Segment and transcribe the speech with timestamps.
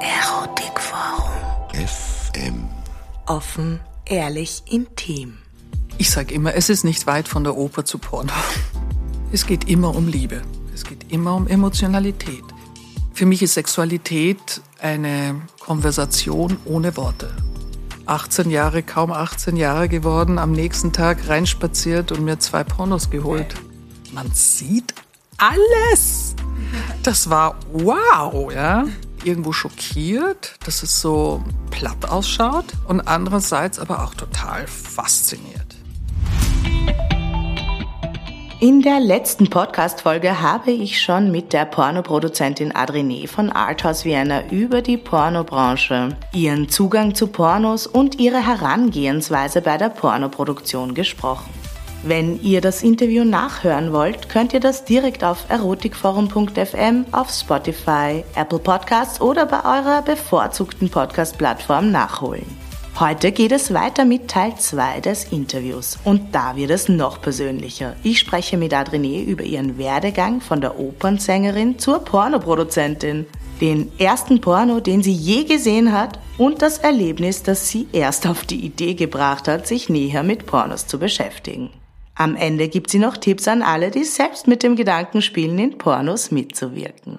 [0.00, 1.30] Erotikforum.
[1.72, 2.68] FM.
[3.26, 5.38] Offen, ehrlich, intim.
[5.98, 8.32] Ich sage immer, es ist nicht weit von der Oper zu Porno.
[9.32, 10.42] Es geht immer um Liebe.
[10.74, 12.44] Es geht immer um Emotionalität.
[13.12, 17.30] Für mich ist Sexualität eine Konversation ohne Worte.
[18.06, 23.54] 18 Jahre, kaum 18 Jahre geworden, am nächsten Tag reinspaziert und mir zwei Pornos geholt.
[24.12, 24.94] Man sieht
[25.36, 26.34] alles.
[27.02, 28.86] Das war wow, ja.
[29.24, 35.76] Irgendwo schockiert, dass es so platt ausschaut und andererseits aber auch total fasziniert.
[38.60, 44.82] In der letzten Podcast-Folge habe ich schon mit der Pornoproduzentin Adrine von Arthouse Vienna über
[44.82, 51.59] die Pornobranche, ihren Zugang zu Pornos und ihre Herangehensweise bei der Pornoproduktion gesprochen.
[52.02, 58.58] Wenn ihr das Interview nachhören wollt, könnt ihr das direkt auf erotikforum.fm, auf Spotify, Apple
[58.58, 62.46] Podcasts oder bei eurer bevorzugten Podcast-Plattform nachholen.
[62.98, 67.94] Heute geht es weiter mit Teil 2 des Interviews und da wird es noch persönlicher.
[68.02, 73.26] Ich spreche mit Adrene über ihren Werdegang von der Opernsängerin zur Pornoproduzentin,
[73.60, 78.44] den ersten Porno, den sie je gesehen hat und das Erlebnis, das sie erst auf
[78.44, 81.70] die Idee gebracht hat, sich näher mit Pornos zu beschäftigen.
[82.20, 85.78] Am Ende gibt sie noch Tipps an alle, die selbst mit dem Gedanken spielen, in
[85.78, 87.18] Pornos mitzuwirken.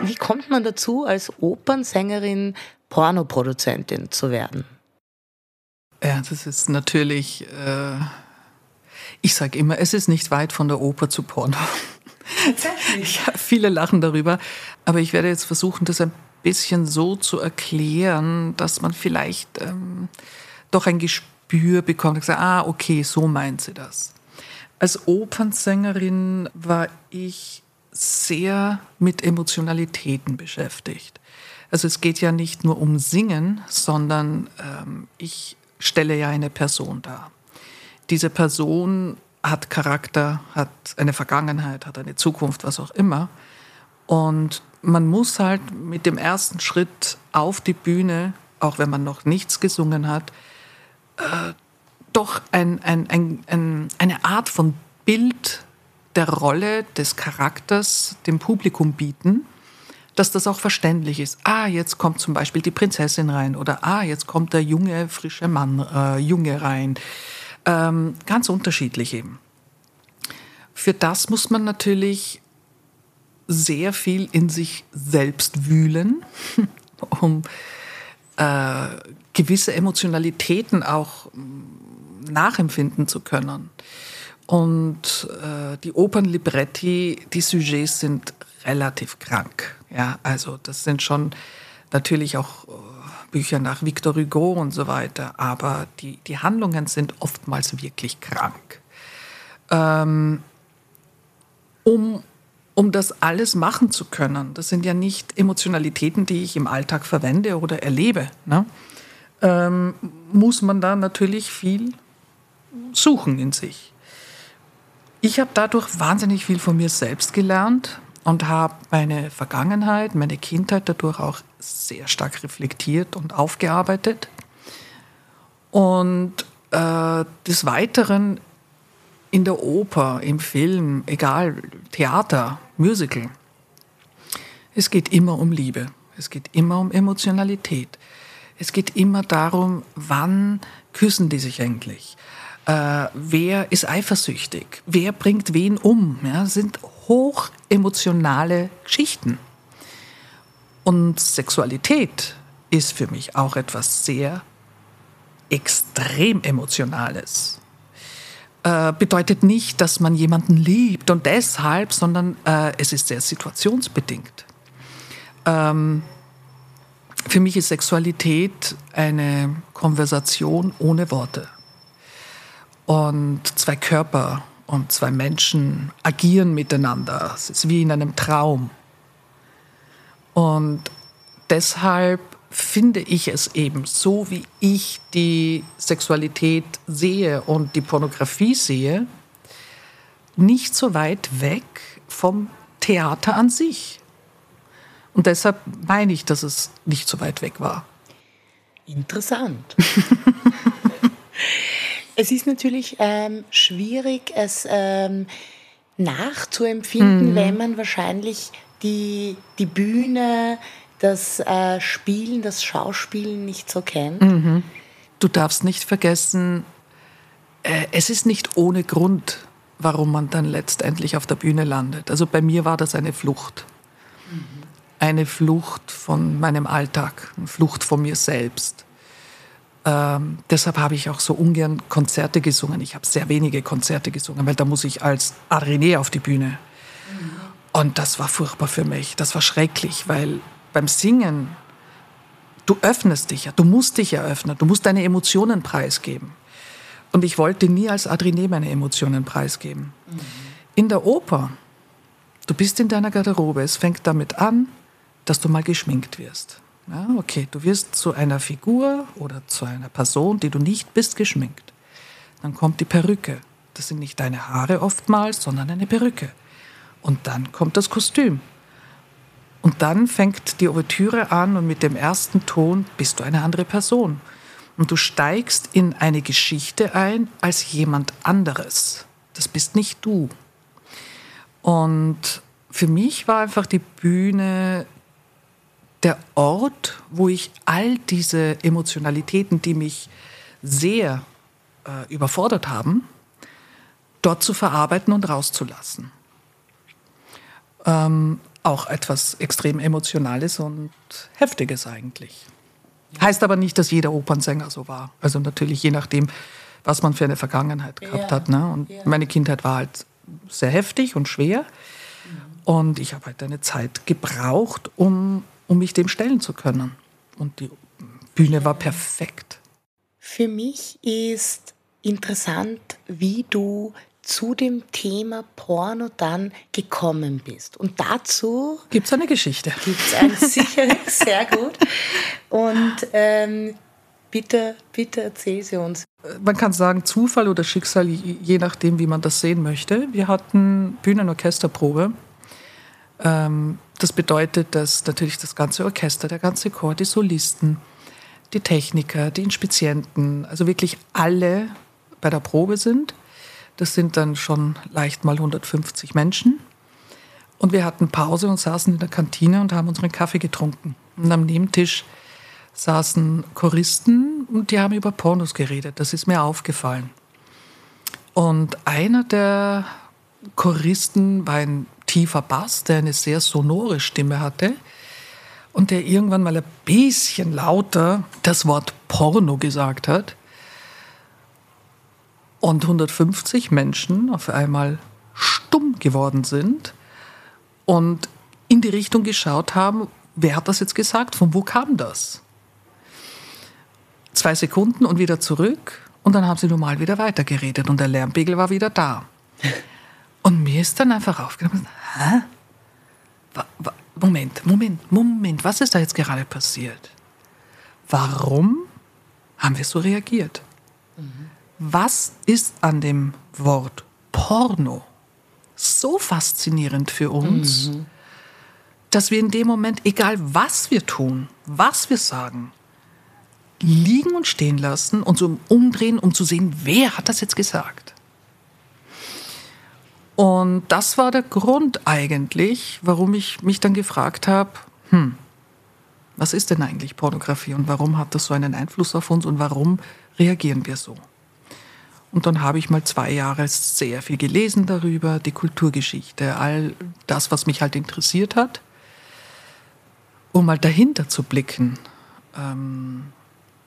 [0.00, 2.54] Wie kommt man dazu, als Opernsängerin
[2.88, 4.64] Pornoproduzentin zu werden?
[6.02, 7.96] Ja, das ist natürlich, äh,
[9.20, 11.58] ich sage immer, es ist nicht weit von der Oper zu Porno.
[12.46, 14.38] Ja, viele lachen darüber,
[14.84, 20.08] aber ich werde jetzt versuchen, das ein bisschen so zu erklären, dass man vielleicht ähm,
[20.70, 21.00] doch ein
[21.50, 24.14] Gespür bekommt und sagt, ah, okay, so meint sie das.
[24.78, 31.20] Als Opernsängerin war ich sehr mit Emotionalitäten beschäftigt.
[31.70, 37.02] Also es geht ja nicht nur um Singen, sondern ähm, ich stelle ja eine Person
[37.02, 37.30] dar.
[38.10, 43.28] Diese Person hat Charakter, hat eine Vergangenheit, hat eine Zukunft, was auch immer.
[44.06, 49.24] Und man muss halt mit dem ersten Schritt auf die Bühne, auch wenn man noch
[49.24, 50.32] nichts gesungen hat,
[52.12, 53.08] doch ein, ein,
[53.46, 55.64] ein, eine Art von Bild
[56.16, 59.46] der Rolle des Charakters dem Publikum bieten,
[60.16, 61.38] dass das auch verständlich ist.
[61.44, 65.48] Ah, jetzt kommt zum Beispiel die Prinzessin rein oder ah, jetzt kommt der junge, frische
[65.48, 66.96] Mann, äh, Junge rein.
[67.64, 69.38] Ähm, ganz unterschiedlich eben.
[70.74, 72.40] Für das muss man natürlich
[73.46, 76.24] sehr viel in sich selbst wühlen,
[77.20, 77.42] um
[78.40, 78.96] äh,
[79.34, 83.68] gewisse Emotionalitäten auch mm, nachempfinden zu können.
[84.46, 88.32] Und äh, die Opernlibretti, die Sujets sind
[88.64, 89.76] relativ krank.
[89.90, 91.32] Ja, also das sind schon
[91.92, 92.70] natürlich auch äh,
[93.30, 98.80] Bücher nach Victor Hugo und so weiter, aber die, die Handlungen sind oftmals wirklich krank.
[99.70, 100.42] Ähm,
[101.84, 102.24] um,
[102.80, 107.04] um das alles machen zu können, das sind ja nicht Emotionalitäten, die ich im Alltag
[107.04, 108.64] verwende oder erlebe, ne?
[109.42, 109.92] ähm,
[110.32, 111.92] muss man da natürlich viel
[112.94, 113.92] suchen in sich.
[115.20, 120.88] Ich habe dadurch wahnsinnig viel von mir selbst gelernt und habe meine Vergangenheit, meine Kindheit
[120.88, 124.30] dadurch auch sehr stark reflektiert und aufgearbeitet.
[125.70, 126.32] Und
[126.70, 128.40] äh, des Weiteren
[129.30, 131.56] in der Oper, im Film, egal,
[131.92, 133.30] Theater, Musical,
[134.74, 135.86] es geht immer um Liebe.
[136.16, 137.98] Es geht immer um Emotionalität.
[138.58, 140.60] Es geht immer darum, wann
[140.92, 142.16] küssen die sich endlich?
[142.66, 146.18] äh, wer ist eifersüchtig, wer bringt wen um.
[146.22, 149.38] Ja, sind hoch emotionale Geschichten.
[150.84, 152.36] Und Sexualität
[152.70, 154.42] ist für mich auch etwas sehr
[155.50, 157.58] extrem Emotionales.
[158.62, 164.44] Äh, bedeutet nicht, dass man jemanden liebt und deshalb, sondern äh, es ist sehr situationsbedingt.
[165.46, 166.02] Ähm,
[167.26, 171.48] für mich ist Sexualität eine Konversation ohne Worte.
[172.84, 177.32] Und zwei Körper und zwei Menschen agieren miteinander.
[177.34, 178.68] Es ist wie in einem Traum.
[180.34, 180.82] Und
[181.48, 189.06] deshalb finde ich es eben so, wie ich die Sexualität sehe und die Pornografie sehe,
[190.36, 191.64] nicht so weit weg
[192.08, 192.50] vom
[192.80, 194.00] Theater an sich.
[195.14, 197.84] Und deshalb meine ich, dass es nicht so weit weg war.
[198.86, 199.76] Interessant.
[202.20, 205.26] Es ist natürlich ähm, schwierig, es ähm,
[205.96, 207.34] nachzuempfinden, mhm.
[207.34, 208.50] wenn man wahrscheinlich
[208.82, 210.58] die, die Bühne,
[211.00, 214.20] das äh, Spielen, das Schauspielen nicht so kennt.
[214.22, 214.62] Mhm.
[215.18, 216.64] Du darfst nicht vergessen,
[217.62, 219.38] äh, es ist nicht ohne Grund,
[219.78, 222.10] warum man dann letztendlich auf der Bühne landet.
[222.10, 223.64] Also bei mir war das eine Flucht.
[224.30, 224.44] Mhm.
[224.98, 228.84] Eine Flucht von meinem Alltag, eine Flucht von mir selbst.
[229.86, 232.82] Ähm, deshalb habe ich auch so ungern Konzerte gesungen.
[232.82, 236.58] Ich habe sehr wenige Konzerte gesungen, weil da muss ich als Arenee auf die Bühne.
[237.10, 237.30] Mhm.
[237.72, 239.16] Und das war furchtbar für mich.
[239.16, 240.40] Das war schrecklich, weil
[240.72, 241.48] beim Singen,
[242.66, 246.32] du öffnest dich ja, du musst dich ja öffnen, du musst deine Emotionen preisgeben.
[247.12, 249.92] Und ich wollte nie als Adrienne meine Emotionen preisgeben.
[250.06, 250.20] Mhm.
[250.76, 251.50] In der Oper,
[252.46, 254.68] du bist in deiner Garderobe, es fängt damit an,
[255.24, 256.60] dass du mal geschminkt wirst.
[256.86, 261.16] Ja, okay, du wirst zu einer Figur oder zu einer Person, die du nicht bist,
[261.16, 261.72] geschminkt.
[262.42, 263.38] Dann kommt die Perücke.
[263.74, 266.30] Das sind nicht deine Haare oftmals, sondern eine Perücke.
[267.02, 268.40] Und dann kommt das Kostüm.
[269.62, 273.64] Und dann fängt die Ouvertüre an und mit dem ersten Ton bist du eine andere
[273.64, 274.20] Person.
[274.76, 279.04] Und du steigst in eine Geschichte ein als jemand anderes.
[279.34, 280.30] Das bist nicht du.
[281.60, 282.40] Und
[282.70, 284.86] für mich war einfach die Bühne
[286.02, 290.08] der Ort, wo ich all diese Emotionalitäten, die mich
[290.62, 291.22] sehr
[291.84, 293.06] äh, überfordert haben,
[294.22, 296.10] dort zu verarbeiten und rauszulassen.
[297.84, 300.90] Ähm, auch etwas extrem Emotionales und
[301.36, 302.46] Heftiges eigentlich.
[303.20, 305.12] Heißt aber nicht, dass jeder Opernsänger so war.
[305.20, 306.28] Also natürlich je nachdem,
[306.84, 308.36] was man für eine Vergangenheit gehabt ja.
[308.36, 308.48] hat.
[308.48, 308.72] Ne?
[308.72, 309.02] Und ja.
[309.04, 310.06] meine Kindheit war halt
[310.48, 311.60] sehr heftig und schwer.
[311.60, 312.72] Mhm.
[312.72, 316.92] Und ich habe halt eine Zeit gebraucht, um, um mich dem stellen zu können.
[317.38, 317.70] Und die
[318.34, 319.58] Bühne war perfekt.
[320.18, 323.92] Für mich ist interessant, wie du
[324.22, 327.76] zu dem Thema Porno dann gekommen bist.
[327.76, 329.72] Und dazu gibt es eine Geschichte.
[329.84, 331.78] Gibt es eine sicher sehr gut.
[332.48, 333.74] Und ähm,
[334.30, 336.04] bitte, bitte erzähl sie uns.
[336.42, 340.08] Man kann sagen Zufall oder Schicksal, je nachdem, wie man das sehen möchte.
[340.12, 342.12] Wir hatten Bühnenorchesterprobe.
[343.20, 347.78] Ähm, das bedeutet, dass natürlich das ganze Orchester, der ganze Chor, die Solisten,
[348.52, 351.68] die Techniker, die Inspizienten, also wirklich alle
[352.20, 353.14] bei der Probe sind
[353.80, 356.60] das sind dann schon leicht mal 150 Menschen.
[357.56, 360.96] Und wir hatten Pause und saßen in der Kantine und haben unseren Kaffee getrunken.
[361.16, 362.04] Und am Nebentisch
[362.74, 365.98] saßen Choristen und die haben über Pornos geredet.
[365.98, 367.08] Das ist mir aufgefallen.
[368.34, 369.86] Und einer der
[370.56, 374.74] Choristen war ein tiefer Bass, der eine sehr sonore Stimme hatte
[375.72, 380.36] und der irgendwann mal ein bisschen lauter das Wort Porno gesagt hat
[382.60, 384.98] und 150 Menschen auf einmal
[385.34, 386.94] stumm geworden sind
[387.86, 388.28] und
[388.68, 392.42] in die Richtung geschaut haben, wer hat das jetzt gesagt, von wo kam das?
[394.32, 398.56] Zwei Sekunden und wieder zurück und dann haben sie normal wieder weitergeredet und der Lärmpegel
[398.56, 399.24] war wieder da.
[400.42, 402.40] Und mir ist dann einfach aufgenommen, hä?
[404.14, 407.10] Moment, Moment, Moment, was ist da jetzt gerade passiert?
[408.08, 408.78] Warum
[409.58, 410.62] haben wir so reagiert?
[411.18, 415.02] Mhm was ist an dem Wort Porno
[415.74, 418.06] so faszinierend für uns, mhm.
[419.08, 422.70] dass wir in dem Moment, egal was wir tun, was wir sagen,
[423.80, 428.14] liegen und stehen lassen und so umdrehen, um zu sehen, wer hat das jetzt gesagt.
[430.36, 434.70] Und das war der Grund eigentlich, warum ich mich dann gefragt habe,
[435.08, 435.34] hm,
[436.36, 439.58] was ist denn eigentlich Pornografie und warum hat das so einen Einfluss auf uns und
[439.58, 439.98] warum
[440.38, 441.16] reagieren wir so?
[442.32, 446.94] Und dann habe ich mal zwei Jahre sehr viel gelesen darüber, die Kulturgeschichte, all
[447.26, 448.80] das, was mich halt interessiert hat,
[450.52, 451.98] um mal dahinter zu blicken,
[452.56, 453.32] ähm,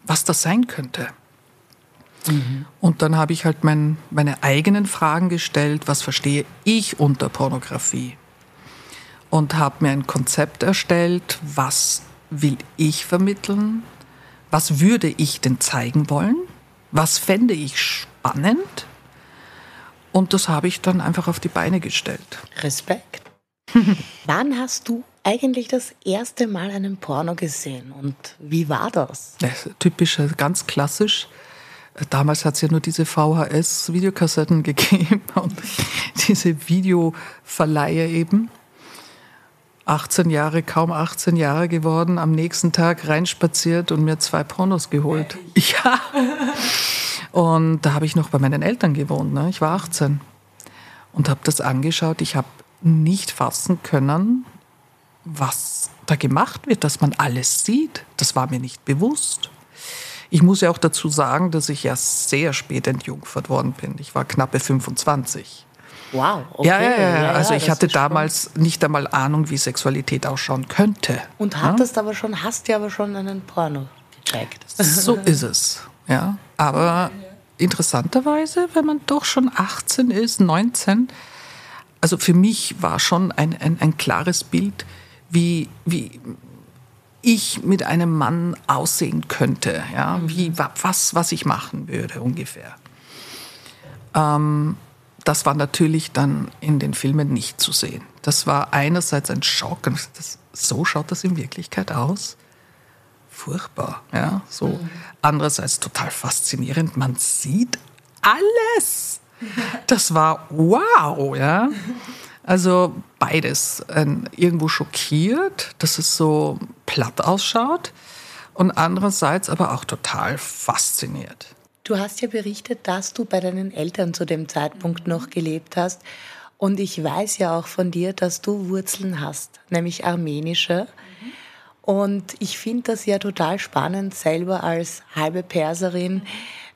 [0.06, 1.08] was das sein könnte.
[2.28, 2.66] Mhm.
[2.82, 8.18] Und dann habe ich halt mein, meine eigenen Fragen gestellt, was verstehe ich unter Pornografie?
[9.30, 13.84] Und habe mir ein Konzept erstellt, was will ich vermitteln?
[14.52, 16.36] Was würde ich denn zeigen wollen?
[16.92, 18.13] Was fände ich spannend?
[20.12, 22.40] Und das habe ich dann einfach auf die Beine gestellt.
[22.62, 23.24] Respekt.
[24.26, 29.36] Wann hast du eigentlich das erste Mal einen Porno gesehen und wie war das?
[29.42, 29.50] Ja,
[29.80, 31.28] typisch, äh, ganz klassisch.
[31.96, 35.56] Äh, damals hat es ja nur diese VHS-Videokassetten gegeben und
[36.28, 38.50] diese Videoverleihe eben.
[39.86, 45.38] 18 Jahre, kaum 18 Jahre geworden, am nächsten Tag reinspaziert und mir zwei Pornos geholt.
[45.56, 46.00] Ja.
[47.34, 49.34] Und da habe ich noch bei meinen Eltern gewohnt.
[49.34, 49.50] Ne?
[49.50, 50.22] Ich war 18.
[51.14, 52.22] und habe das angeschaut.
[52.22, 52.48] Ich habe
[52.82, 54.46] nicht fassen können,
[55.26, 58.06] was da gemacht wird, dass man alles sieht.
[58.18, 59.50] Das war mir nicht bewusst.
[60.30, 63.96] Ich muss ja auch dazu sagen, dass ich ja sehr spät entjungfert worden bin.
[63.98, 65.66] Ich war knappe 25.
[66.12, 66.68] Wow, okay.
[66.68, 67.32] Ja, ja, ja.
[67.32, 68.62] Also ich hatte damals spannend.
[68.62, 71.20] nicht einmal Ahnung, wie Sexualität ausschauen könnte.
[71.40, 72.04] Und hattest ja?
[72.04, 73.88] aber schon, hast ja aber schon einen Porno
[74.24, 74.66] gecheckt.
[74.78, 75.82] So ist es.
[76.08, 77.12] Ja, aber
[77.58, 81.08] interessanterweise, wenn man doch schon 18 ist, 19,
[82.02, 84.86] also für mich war schon ein, ein, ein klares Bild,
[85.30, 86.20] wie, wie
[87.22, 92.76] ich mit einem Mann aussehen könnte, ja, wie, was, was ich machen würde ungefähr.
[94.14, 94.76] Ähm,
[95.24, 98.04] das war natürlich dann in den Filmen nicht zu sehen.
[98.22, 99.84] Das war einerseits ein Schock.
[99.84, 102.36] Das, so schaut das in Wirklichkeit aus.
[103.34, 104.42] Furchtbar, ja.
[104.48, 104.68] So.
[104.68, 104.90] Mhm.
[105.22, 106.96] Andererseits total faszinierend.
[106.96, 107.80] Man sieht
[108.22, 109.20] alles.
[109.88, 111.70] Das war wow, ja.
[112.44, 113.84] Also beides.
[113.90, 117.92] Ähm, irgendwo schockiert, dass es so platt ausschaut
[118.54, 121.48] und andererseits aber auch total fasziniert.
[121.84, 126.02] Du hast ja berichtet, dass du bei deinen Eltern zu dem Zeitpunkt noch gelebt hast.
[126.58, 130.88] Und ich weiß ja auch von dir, dass du Wurzeln hast, nämlich armenische.
[131.84, 134.16] Und ich finde das ja total spannend.
[134.16, 136.24] Selber als halbe Perserin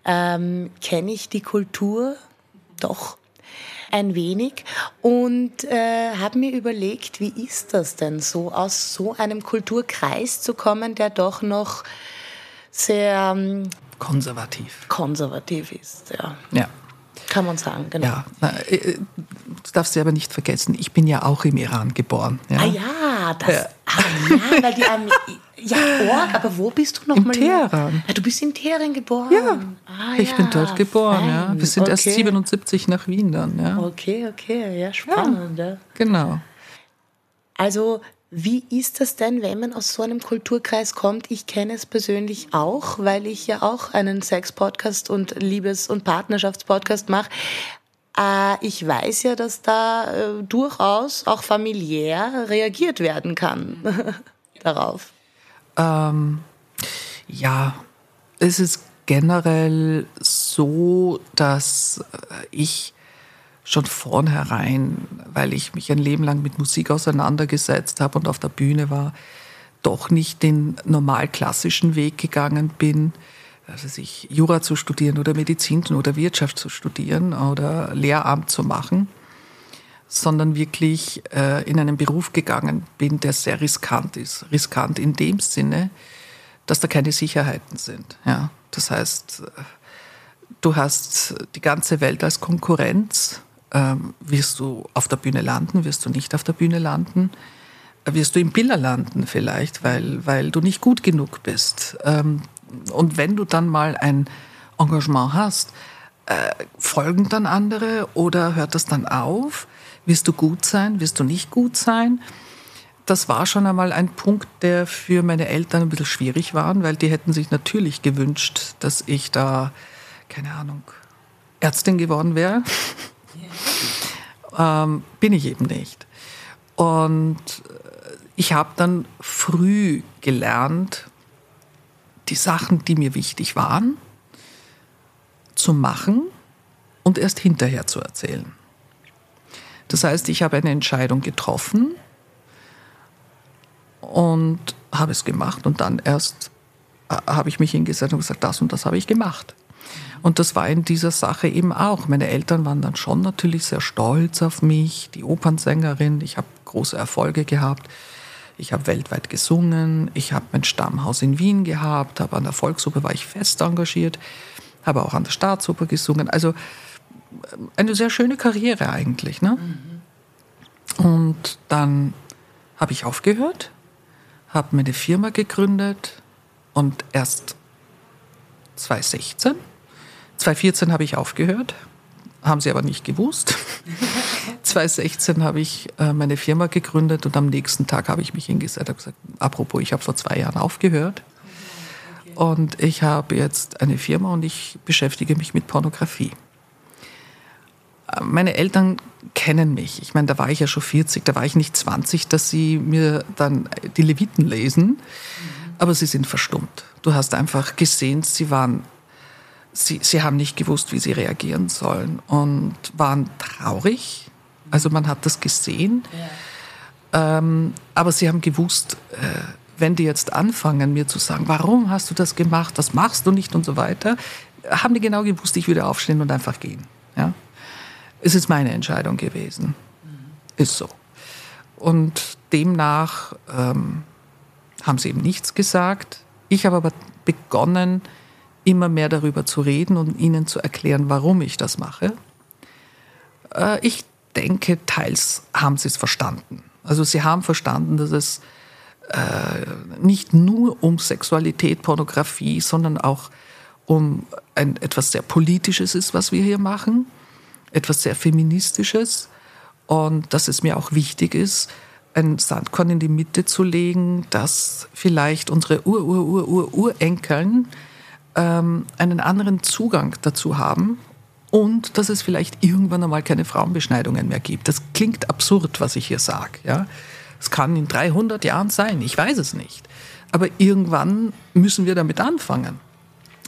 [0.06, 2.16] ähm, kenne ich die Kultur
[2.80, 3.18] doch
[3.90, 4.66] ein wenig
[5.02, 10.54] und äh, habe mir überlegt, wie ist das denn so, aus so einem Kulturkreis zu
[10.54, 11.86] kommen, der doch noch
[12.70, 14.88] sehr ähm, konservativ.
[14.90, 16.36] Konservativ ist, ja.
[16.52, 16.70] Ja.
[17.30, 18.08] Kann man sagen, genau.
[18.08, 21.94] Ja, na, äh, du darfst ja aber nicht vergessen, ich bin ja auch im Iran
[21.94, 22.40] geboren.
[22.50, 22.58] Ja?
[22.60, 23.70] Ah ja, das, ja.
[23.86, 25.10] Ah, ja weil die Armee,
[25.58, 25.78] ja,
[26.10, 27.36] Org, aber wo bist du nochmal?
[27.36, 27.94] In Teheran.
[27.96, 29.30] Ja, ah, du bist in Teheran geboren?
[29.32, 31.30] Ja, ah, ich bin dort geboren, fein.
[31.30, 31.54] ja.
[31.56, 31.92] Wir sind okay.
[31.92, 33.78] erst 77 nach Wien dann, ja.
[33.78, 35.60] Okay, okay, ja, spannend.
[35.60, 36.40] Ja, genau.
[37.58, 41.32] Also wie ist das denn, wenn man aus so einem Kulturkreis kommt?
[41.32, 47.08] Ich kenne es persönlich auch, weil ich ja auch einen Sex-Podcast und Liebes- und Partnerschaftspodcast
[47.08, 47.30] mache.
[48.18, 54.16] Äh, ich weiß ja, dass da äh, durchaus auch familiär reagiert werden kann
[54.62, 55.14] darauf.
[55.78, 56.40] Ähm,
[57.30, 57.76] ja,
[58.40, 62.04] es ist generell so, dass
[62.52, 62.94] ich
[63.68, 68.48] schon vornherein, weil ich mich ein Leben lang mit Musik auseinandergesetzt habe und auf der
[68.48, 69.14] Bühne war,
[69.82, 73.12] doch nicht den normal klassischen Weg gegangen bin,
[73.68, 79.10] also sich Jura zu studieren oder Medizin oder Wirtschaft zu studieren oder Lehramt zu machen,
[80.08, 84.46] sondern wirklich äh, in einen Beruf gegangen bin, der sehr riskant ist.
[84.50, 85.90] Riskant in dem Sinne,
[86.68, 88.18] dass da keine Sicherheiten sind.
[88.24, 88.50] Ja?
[88.72, 89.44] Das heißt,
[90.62, 96.06] du hast die ganze Welt als Konkurrenz ähm, wirst du auf der Bühne landen, wirst
[96.06, 97.32] du nicht auf der Bühne landen,
[98.06, 101.98] wirst du im Biller landen vielleicht, weil, weil du nicht gut genug bist.
[102.04, 102.42] Ähm,
[102.94, 104.30] und wenn du dann mal ein
[104.78, 105.74] Engagement hast,
[106.26, 109.68] äh, folgen dann andere oder hört das dann auf?
[110.06, 111.00] Wirst du gut sein?
[111.00, 112.22] Wirst du nicht gut sein?
[113.06, 116.98] Das war schon einmal ein Punkt, der für meine Eltern ein bisschen schwierig war, weil
[116.98, 119.72] die hätten sich natürlich gewünscht, dass ich da,
[120.28, 120.84] keine Ahnung,
[121.60, 122.64] Ärztin geworden wäre
[124.58, 126.08] ähm, bin ich eben nicht.
[126.76, 127.38] Und
[128.36, 131.10] ich habe dann früh gelernt,
[132.30, 133.98] die Sachen, die mir wichtig waren,
[135.56, 136.24] zu machen
[137.04, 138.52] und erst hinterher zu erzählen.
[139.88, 141.96] Das heißt, ich habe eine Entscheidung getroffen
[144.02, 144.60] und
[144.92, 146.52] habe es gemacht und dann erst
[147.10, 149.56] äh, habe ich mich hingesetzt und gesagt, das und das habe ich gemacht.
[150.22, 152.08] Und das war in dieser Sache eben auch.
[152.08, 156.22] Meine Eltern waren dann schon natürlich sehr stolz auf mich, die Opernsängerin.
[156.22, 157.88] Ich habe große Erfolge gehabt.
[158.58, 160.10] Ich habe weltweit gesungen.
[160.14, 162.20] Ich habe mein Stammhaus in Wien gehabt.
[162.20, 164.18] Habe an der Volksoper war ich fest engagiert.
[164.84, 166.30] Habe auch an der Staatsoper gesungen.
[166.30, 166.54] Also
[167.76, 169.42] eine sehr schöne Karriere eigentlich.
[169.42, 169.58] Ne?
[170.98, 171.06] Mhm.
[171.06, 172.14] Und dann
[172.78, 173.72] habe ich aufgehört,
[174.50, 176.22] habe meine Firma gegründet
[176.74, 177.56] und erst
[178.76, 179.56] 2016
[180.38, 181.76] 2014 habe ich aufgehört,
[182.42, 183.56] haben sie aber nicht gewusst.
[184.64, 188.90] 2016 habe ich äh, meine Firma gegründet und am nächsten Tag habe ich mich hingesetzt
[188.90, 191.24] und gesagt, apropos, ich habe vor zwei Jahren aufgehört.
[192.36, 196.32] Und ich habe jetzt eine Firma und ich beschäftige mich mit Pornografie.
[198.12, 198.98] Äh, meine Eltern
[199.34, 200.02] kennen mich.
[200.02, 202.78] Ich meine, da war ich ja schon 40, da war ich nicht 20, dass sie
[202.78, 205.00] mir dann die Leviten lesen.
[205.80, 206.86] Aber sie sind verstummt.
[207.02, 208.84] Du hast einfach gesehen, sie waren
[209.86, 214.30] sie, sie haben nicht gewusst, wie sie reagieren sollen und waren traurig,
[214.72, 216.04] Also man hat das gesehen.
[217.14, 217.38] Ja.
[217.38, 219.18] Ähm, aber sie haben gewusst, äh,
[219.78, 223.32] wenn die jetzt anfangen, mir zu sagen, warum hast du das gemacht, das machst du
[223.32, 224.18] nicht und so weiter,
[224.70, 226.84] haben die genau gewusst, ich würde aufstehen und einfach gehen.
[227.16, 227.34] Ja?
[228.22, 229.76] Es ist meine Entscheidung gewesen.
[230.04, 230.10] Mhm.
[230.58, 230.90] Ist so.
[231.78, 234.04] Und demnach ähm,
[234.84, 236.22] haben sie eben nichts gesagt.
[236.50, 236.92] Ich habe aber
[237.24, 238.02] begonnen,
[238.68, 242.14] immer mehr darüber zu reden und ihnen zu erklären, warum ich das mache.
[243.56, 244.04] Äh, ich
[244.36, 246.64] denke, teils haben sie es verstanden.
[246.84, 248.42] Also sie haben verstanden, dass es
[249.10, 249.66] äh,
[250.02, 253.30] nicht nur um Sexualität, Pornografie, sondern auch
[253.86, 257.08] um ein, etwas sehr Politisches ist, was wir hier machen,
[257.72, 259.30] etwas sehr Feministisches
[259.86, 261.70] und dass es mir auch wichtig ist,
[262.14, 267.70] ein Sandkorn in die Mitte zu legen, dass vielleicht unsere Ur-Ur-Ur-Ur-Urenkeln
[268.38, 270.98] ähm, einen anderen Zugang dazu haben
[271.52, 274.68] und dass es vielleicht irgendwann einmal keine Frauenbeschneidungen mehr gibt.
[274.68, 276.60] Das klingt absurd, was ich hier sage.
[276.64, 276.86] Ja?
[277.40, 279.88] Es kann in 300 Jahren sein, ich weiß es nicht.
[280.32, 282.80] Aber irgendwann müssen wir damit anfangen.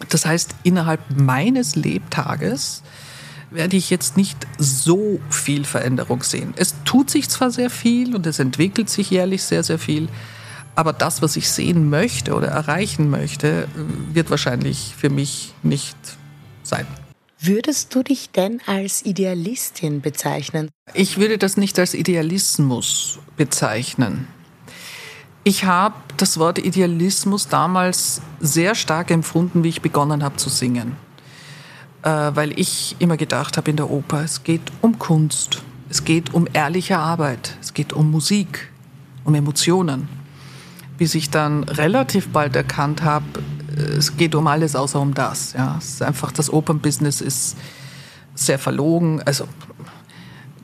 [0.09, 2.83] Das heißt, innerhalb meines Lebtages
[3.51, 6.53] werde ich jetzt nicht so viel Veränderung sehen.
[6.55, 10.07] Es tut sich zwar sehr viel und es entwickelt sich jährlich sehr, sehr viel,
[10.79, 13.67] aber das, was ich sehen möchte oder erreichen möchte,
[14.13, 15.97] wird wahrscheinlich für mich nicht
[16.63, 16.87] sein.
[17.37, 20.69] Würdest du dich denn als Idealistin bezeichnen?
[20.93, 24.29] Ich würde das nicht als Idealismus bezeichnen.
[25.43, 30.95] Ich habe das Wort Idealismus damals sehr stark empfunden, wie ich begonnen habe zu singen.
[32.03, 36.33] Äh, weil ich immer gedacht habe in der Oper, es geht um Kunst, es geht
[36.33, 38.71] um ehrliche Arbeit, es geht um Musik,
[39.25, 40.18] um Emotionen.
[40.99, 43.25] Bis ich dann relativ bald erkannt habe,
[43.97, 45.53] es geht um alles außer um das.
[45.53, 45.77] Ja.
[45.79, 47.57] Es ist einfach, das Opernbusiness ist
[48.35, 49.21] sehr verlogen.
[49.23, 49.47] Also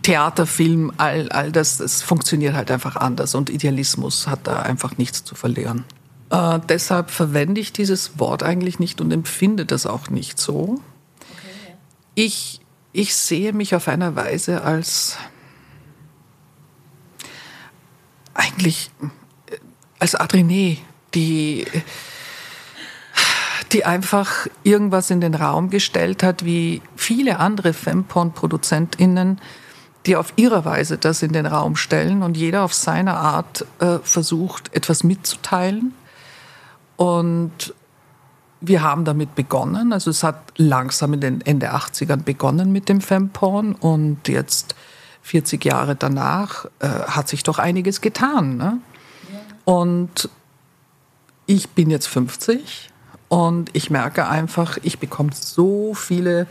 [0.04, 4.98] Theater, Film, all, all das, das funktioniert halt einfach anders und Idealismus hat da einfach
[4.98, 5.84] nichts zu verlieren.
[6.30, 10.82] Äh, deshalb verwende ich dieses Wort eigentlich nicht und empfinde das auch nicht so.
[11.32, 11.76] Okay.
[12.14, 12.62] Ich,
[12.94, 15.18] ich sehe mich auf einer Weise als
[18.36, 18.92] eigentlich
[20.00, 20.80] als Adrenee,
[21.14, 21.66] die
[23.72, 29.42] die einfach irgendwas in den Raum gestellt hat, wie viele andere Femporn-ProduzentInnen,
[30.06, 34.00] die auf ihre Weise das in den Raum stellen und jeder auf seine Art äh,
[34.04, 35.94] versucht, etwas mitzuteilen.
[36.96, 37.74] Und
[38.62, 39.92] wir haben damit begonnen.
[39.92, 44.76] Also es hat langsam in den Ende 80ern begonnen mit dem Femporn und jetzt
[45.24, 48.58] 40 Jahre danach äh, hat sich doch einiges getan.
[48.58, 48.78] Ne?
[49.66, 50.30] Und
[51.48, 52.90] ich bin jetzt 50
[53.28, 56.48] und ich merke einfach, ich bekomme so viele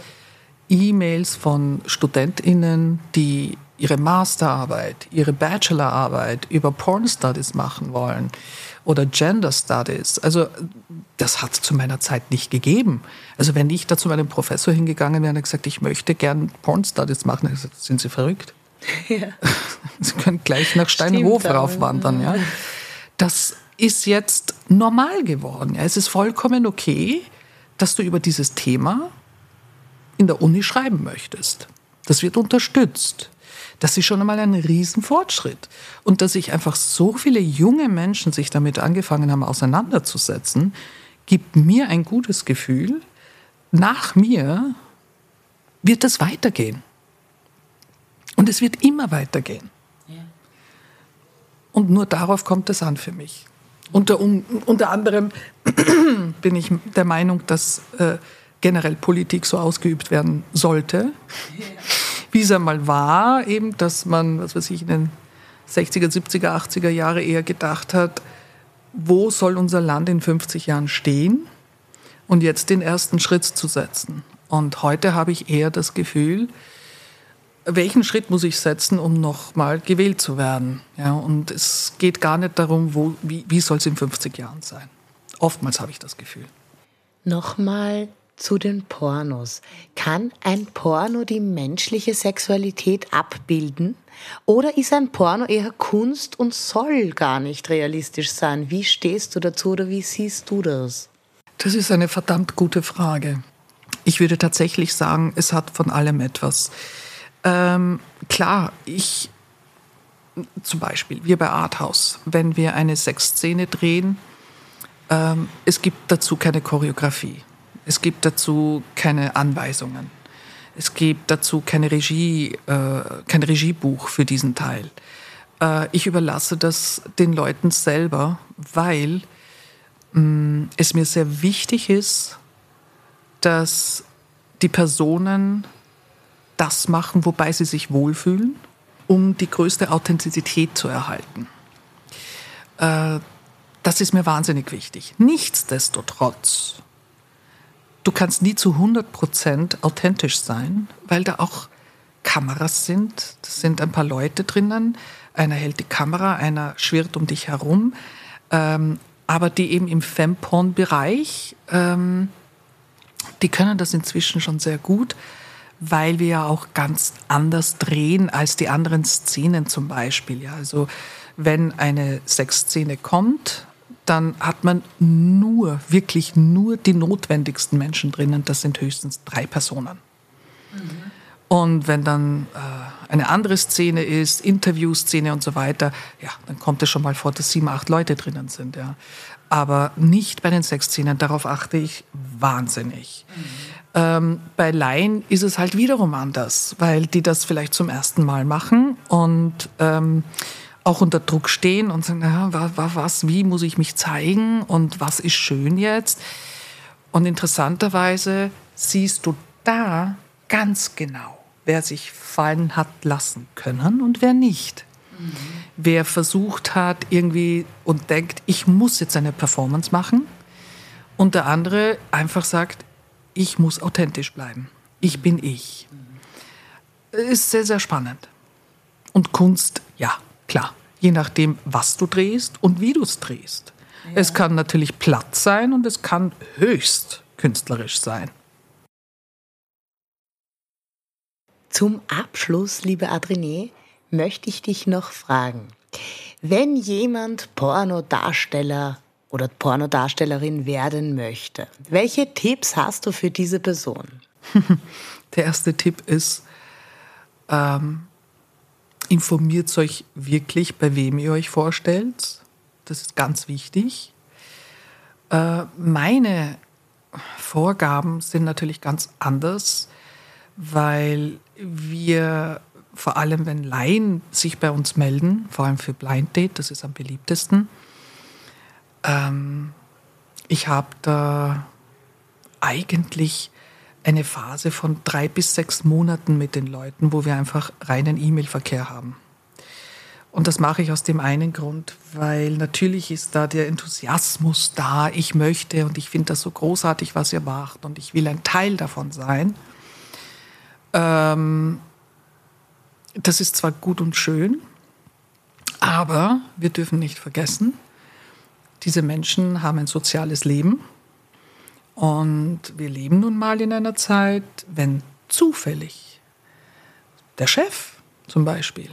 [0.68, 8.30] E-Mails von StudentInnen, die ihre Masterarbeit, ihre Bachelorarbeit über Porn Studies machen wollen
[8.84, 10.18] oder Gender Studies.
[10.18, 10.46] Also
[11.16, 13.02] das hat es zu meiner Zeit nicht gegeben.
[13.36, 16.84] Also wenn ich da zu meinem Professor hingegangen wäre und gesagt, ich möchte gern Porn
[16.84, 18.54] Studies machen, dann gesagt, sind Sie verrückt?
[19.08, 19.28] Ja.
[20.00, 22.20] Sie können gleich nach Steinhof raufwandern.
[22.20, 22.34] Ja.
[23.16, 25.74] Das ist jetzt normal geworden.
[25.74, 27.22] Ja, es ist vollkommen okay,
[27.78, 29.10] dass du über dieses Thema
[30.16, 31.68] in der Uni schreiben möchtest.
[32.06, 33.30] Das wird unterstützt.
[33.80, 35.68] Das ist schon einmal ein Riesenfortschritt.
[36.04, 40.74] Und dass sich einfach so viele junge Menschen sich damit angefangen haben, auseinanderzusetzen,
[41.26, 43.00] gibt mir ein gutes Gefühl.
[43.72, 44.74] Nach mir
[45.82, 46.82] wird es weitergehen.
[48.36, 49.70] Und es wird immer weitergehen.
[51.74, 53.46] Und nur darauf kommt es an für mich.
[53.90, 55.30] Unter, um, unter anderem
[56.40, 58.18] bin ich der Meinung, dass äh,
[58.60, 61.10] generell Politik so ausgeübt werden sollte,
[62.30, 65.10] wie es einmal war, eben, dass man, was weiß ich, in den
[65.68, 68.22] 60er, 70er, 80er Jahre eher gedacht hat,
[68.92, 71.48] wo soll unser Land in 50 Jahren stehen
[72.28, 74.22] und jetzt den ersten Schritt zu setzen.
[74.46, 76.48] Und heute habe ich eher das Gefühl,
[77.64, 80.82] welchen Schritt muss ich setzen, um nochmal gewählt zu werden?
[80.96, 84.62] Ja, und es geht gar nicht darum, wo, wie, wie soll es in 50 Jahren
[84.62, 84.88] sein.
[85.38, 86.46] Oftmals habe ich das Gefühl.
[87.24, 89.62] Nochmal zu den Pornos.
[89.94, 93.96] Kann ein Porno die menschliche Sexualität abbilden?
[94.46, 98.70] Oder ist ein Porno eher Kunst und soll gar nicht realistisch sein?
[98.70, 101.08] Wie stehst du dazu oder wie siehst du das?
[101.58, 103.42] Das ist eine verdammt gute Frage.
[104.04, 106.70] Ich würde tatsächlich sagen, es hat von allem etwas.
[107.44, 109.30] Ähm, klar, ich
[110.62, 114.18] zum Beispiel, wir bei Arthouse, wenn wir eine Sexszene drehen,
[115.10, 117.42] ähm, es gibt dazu keine Choreografie.
[117.86, 120.10] Es gibt dazu keine Anweisungen.
[120.76, 124.90] Es gibt dazu keine Regie, äh, kein Regiebuch für diesen Teil.
[125.60, 129.22] Äh, ich überlasse das den Leuten selber, weil
[130.12, 132.38] mh, mm, es mir sehr wichtig ist,
[133.40, 134.04] dass
[134.62, 135.66] die Personen
[136.56, 138.56] das machen, wobei sie sich wohlfühlen,
[139.06, 141.48] um die größte Authentizität zu erhalten.
[142.78, 143.20] Äh,
[143.82, 145.14] das ist mir wahnsinnig wichtig.
[145.18, 146.76] Nichtsdestotrotz,
[148.02, 151.68] du kannst nie zu 100% authentisch sein, weil da auch
[152.22, 153.36] Kameras sind.
[153.42, 154.96] Da sind ein paar Leute drinnen.
[155.34, 157.92] Einer hält die Kamera, einer schwirrt um dich herum.
[158.50, 162.28] Ähm, aber die eben im Femporn-Bereich, ähm,
[163.42, 165.16] die können das inzwischen schon sehr gut,
[165.90, 170.42] weil wir ja auch ganz anders drehen als die anderen Szenen zum Beispiel.
[170.42, 170.88] Ja, also
[171.36, 173.66] wenn eine Sexszene kommt,
[174.06, 178.44] dann hat man nur, wirklich nur die notwendigsten Menschen drinnen.
[178.44, 179.98] Das sind höchstens drei Personen.
[180.72, 181.10] Mhm.
[181.48, 186.82] Und wenn dann äh, eine andere Szene ist, Interviewszene und so weiter, ja, dann kommt
[186.82, 188.76] es schon mal vor, dass sieben, acht Leute drinnen sind.
[188.76, 188.96] Ja.
[189.48, 193.24] Aber nicht bei den Sexszenen, darauf achte ich wahnsinnig.
[193.36, 193.44] Mhm.
[193.94, 198.44] Ähm, bei Laien ist es halt wiederum anders, weil die das vielleicht zum ersten Mal
[198.44, 200.24] machen und ähm,
[200.82, 205.00] auch unter Druck stehen und sagen, naja, was, was, wie muss ich mich zeigen und
[205.00, 206.20] was ist schön jetzt?
[207.12, 210.16] Und interessanterweise siehst du da
[210.48, 214.84] ganz genau, wer sich fallen hat lassen können und wer nicht.
[215.18, 215.32] Mhm.
[215.76, 220.26] Wer versucht hat irgendwie und denkt, ich muss jetzt eine Performance machen
[221.16, 222.83] und der andere einfach sagt,
[223.34, 224.70] ich muss authentisch bleiben.
[225.00, 225.88] Ich bin ich.
[227.12, 228.28] Ist sehr, sehr spannend.
[229.12, 233.72] Und Kunst, ja, Klar, je nachdem, was du drehst und wie du es drehst.
[234.04, 234.12] Ja.
[234.14, 238.30] Es kann natürlich platt sein und es kann höchst künstlerisch sein.
[241.70, 243.70] Zum Abschluss, liebe Adrienne,
[244.10, 245.68] möchte ich dich noch fragen.
[246.40, 249.00] Wenn jemand Pornodarsteller
[249.34, 254.06] oder Pornodarstellerin werden möchte, welche Tipps hast du für diese Person?
[255.34, 256.44] Der erste Tipp ist,
[257.48, 258.06] ähm,
[259.08, 262.42] informiert euch wirklich, bei wem ihr euch vorstellt.
[262.84, 264.14] Das ist ganz wichtig.
[265.30, 266.56] Äh, meine
[267.36, 269.88] Vorgaben sind natürlich ganz anders,
[270.56, 272.60] weil wir
[272.94, 276.84] vor allem, wenn Laien sich bei uns melden, vor allem für Blind Date, das ist
[276.84, 277.68] am beliebtesten,
[279.04, 279.72] ähm,
[280.48, 281.66] ich habe da
[282.60, 283.50] eigentlich
[284.02, 288.90] eine Phase von drei bis sechs Monaten mit den Leuten, wo wir einfach reinen E-Mail-Verkehr
[288.90, 289.16] haben.
[290.30, 295.08] Und das mache ich aus dem einen Grund, weil natürlich ist da der Enthusiasmus da,
[295.08, 298.42] ich möchte und ich finde das so großartig, was ihr macht und ich will ein
[298.42, 299.54] Teil davon sein.
[300.92, 301.78] Ähm,
[303.14, 304.60] das ist zwar gut und schön,
[305.78, 307.74] aber wir dürfen nicht vergessen,
[308.84, 310.80] diese Menschen haben ein soziales Leben
[311.94, 316.20] und wir leben nun mal in einer Zeit, wenn zufällig
[317.38, 317.92] der Chef
[318.26, 318.90] zum Beispiel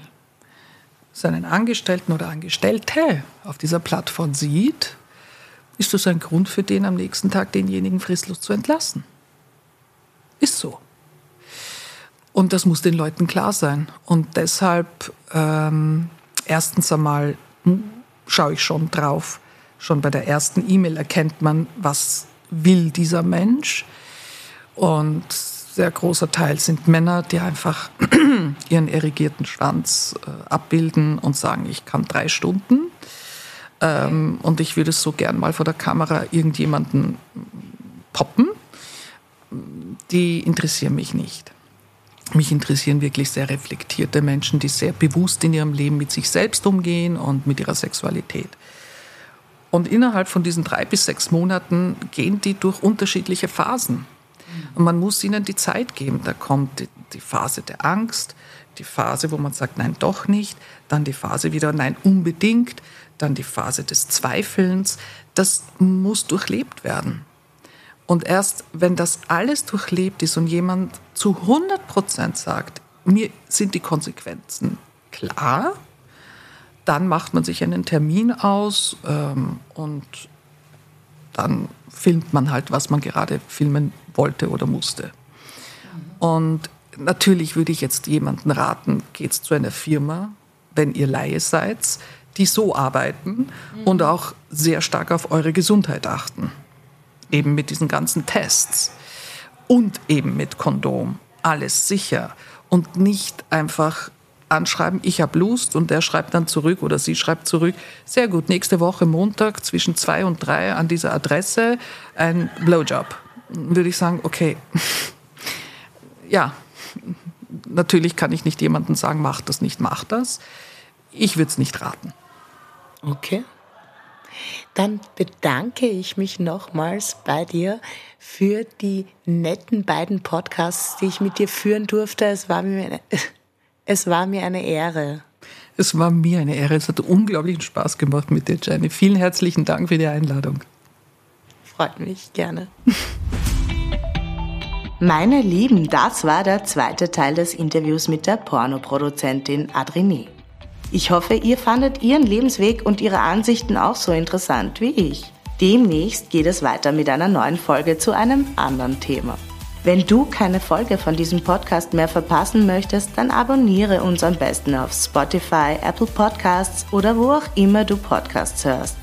[1.14, 4.96] seinen Angestellten oder Angestellte auf dieser Plattform sieht,
[5.78, 9.04] ist das ein Grund für den am nächsten Tag denjenigen fristlos zu entlassen.
[10.40, 10.80] Ist so.
[12.34, 13.90] Und das muss den Leuten klar sein.
[14.06, 16.10] Und deshalb ähm,
[16.46, 17.38] erstens einmal
[18.26, 19.40] schaue ich schon drauf.
[19.82, 23.84] Schon bei der ersten E-Mail erkennt man, was will dieser Mensch.
[24.76, 27.90] Und sehr großer Teil sind Männer, die einfach
[28.70, 32.92] ihren erigierten Schwanz äh, abbilden und sagen, ich kann drei Stunden.
[33.82, 37.18] Ähm, und ich würde so gern mal vor der Kamera irgendjemanden
[38.14, 38.50] poppen.
[40.12, 41.52] Die interessieren mich nicht.
[42.36, 46.68] Mich interessieren wirklich sehr reflektierte Menschen, die sehr bewusst in ihrem Leben mit sich selbst
[46.68, 48.50] umgehen und mit ihrer Sexualität.
[49.72, 54.06] Und innerhalb von diesen drei bis sechs Monaten gehen die durch unterschiedliche Phasen.
[54.76, 56.22] Und man muss ihnen die Zeit geben.
[56.24, 58.36] Da kommt die, die, Phase der Angst,
[58.78, 60.58] die Phase, wo man sagt, nein, doch nicht,
[60.90, 62.82] dann die Phase wieder, nein, unbedingt,
[63.18, 64.98] dann die Phase des Zweifelns.
[65.34, 67.26] Das muss durchlebt werden.
[68.08, 73.74] Und erst wenn das alles durchlebt ist und jemand zu 100 Prozent sagt, mir sind
[73.74, 74.78] die Konsequenzen
[75.12, 75.76] klar,
[76.86, 80.06] dann macht man sich einen Termin aus ähm, und
[81.34, 85.12] dann filmt man halt, was man gerade filmen wollte oder musste.
[86.20, 90.30] Und natürlich würde ich jetzt jemanden raten, geht zu einer Firma,
[90.76, 92.00] wenn ihr Laie seid,
[92.38, 93.84] die so arbeiten mhm.
[93.86, 96.52] und auch sehr stark auf eure Gesundheit achten.
[97.32, 98.92] Eben mit diesen ganzen Tests
[99.68, 102.36] und eben mit Kondom alles sicher
[102.70, 104.12] und nicht einfach
[104.52, 108.50] anschreiben, ich habe Lust und der schreibt dann zurück oder sie schreibt zurück, sehr gut,
[108.50, 111.78] nächste Woche Montag zwischen zwei und drei an dieser Adresse
[112.16, 113.08] ein Blowjob.
[113.50, 114.58] Würde ich sagen, okay,
[116.30, 116.54] ja,
[117.68, 120.40] natürlich kann ich nicht jemandem sagen, mach das nicht, mach das.
[121.12, 122.14] Ich würde es nicht raten.
[123.02, 123.44] Okay.
[124.74, 127.82] Dann bedanke ich mich nochmals bei dir
[128.18, 132.26] für die netten beiden Podcasts, die ich mit dir führen durfte.
[132.26, 133.02] Es war mir
[133.92, 135.22] es war mir eine Ehre.
[135.76, 136.76] Es war mir eine Ehre.
[136.76, 138.90] Es hat unglaublichen Spaß gemacht mit dir, Jenny.
[138.90, 140.62] Vielen herzlichen Dank für die Einladung.
[141.64, 142.68] Freut mich, gerne.
[145.02, 150.28] Meine Lieben, das war der zweite Teil des Interviews mit der Pornoproduzentin Adrienne.
[150.92, 155.34] Ich hoffe, ihr fandet ihren Lebensweg und ihre Ansichten auch so interessant wie ich.
[155.60, 159.38] Demnächst geht es weiter mit einer neuen Folge zu einem anderen Thema.
[159.84, 164.76] Wenn du keine Folge von diesem Podcast mehr verpassen möchtest, dann abonniere uns am besten
[164.76, 168.98] auf Spotify, Apple Podcasts oder wo auch immer du Podcasts hörst.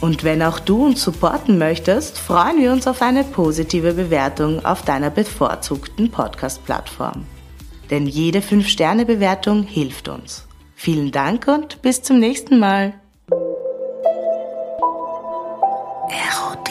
[0.00, 4.82] Und wenn auch du uns supporten möchtest, freuen wir uns auf eine positive Bewertung auf
[4.82, 7.24] deiner bevorzugten Podcast-Plattform.
[7.90, 10.48] Denn jede 5-Sterne-Bewertung hilft uns.
[10.74, 12.94] Vielen Dank und bis zum nächsten Mal.
[16.10, 16.65] Erotikforum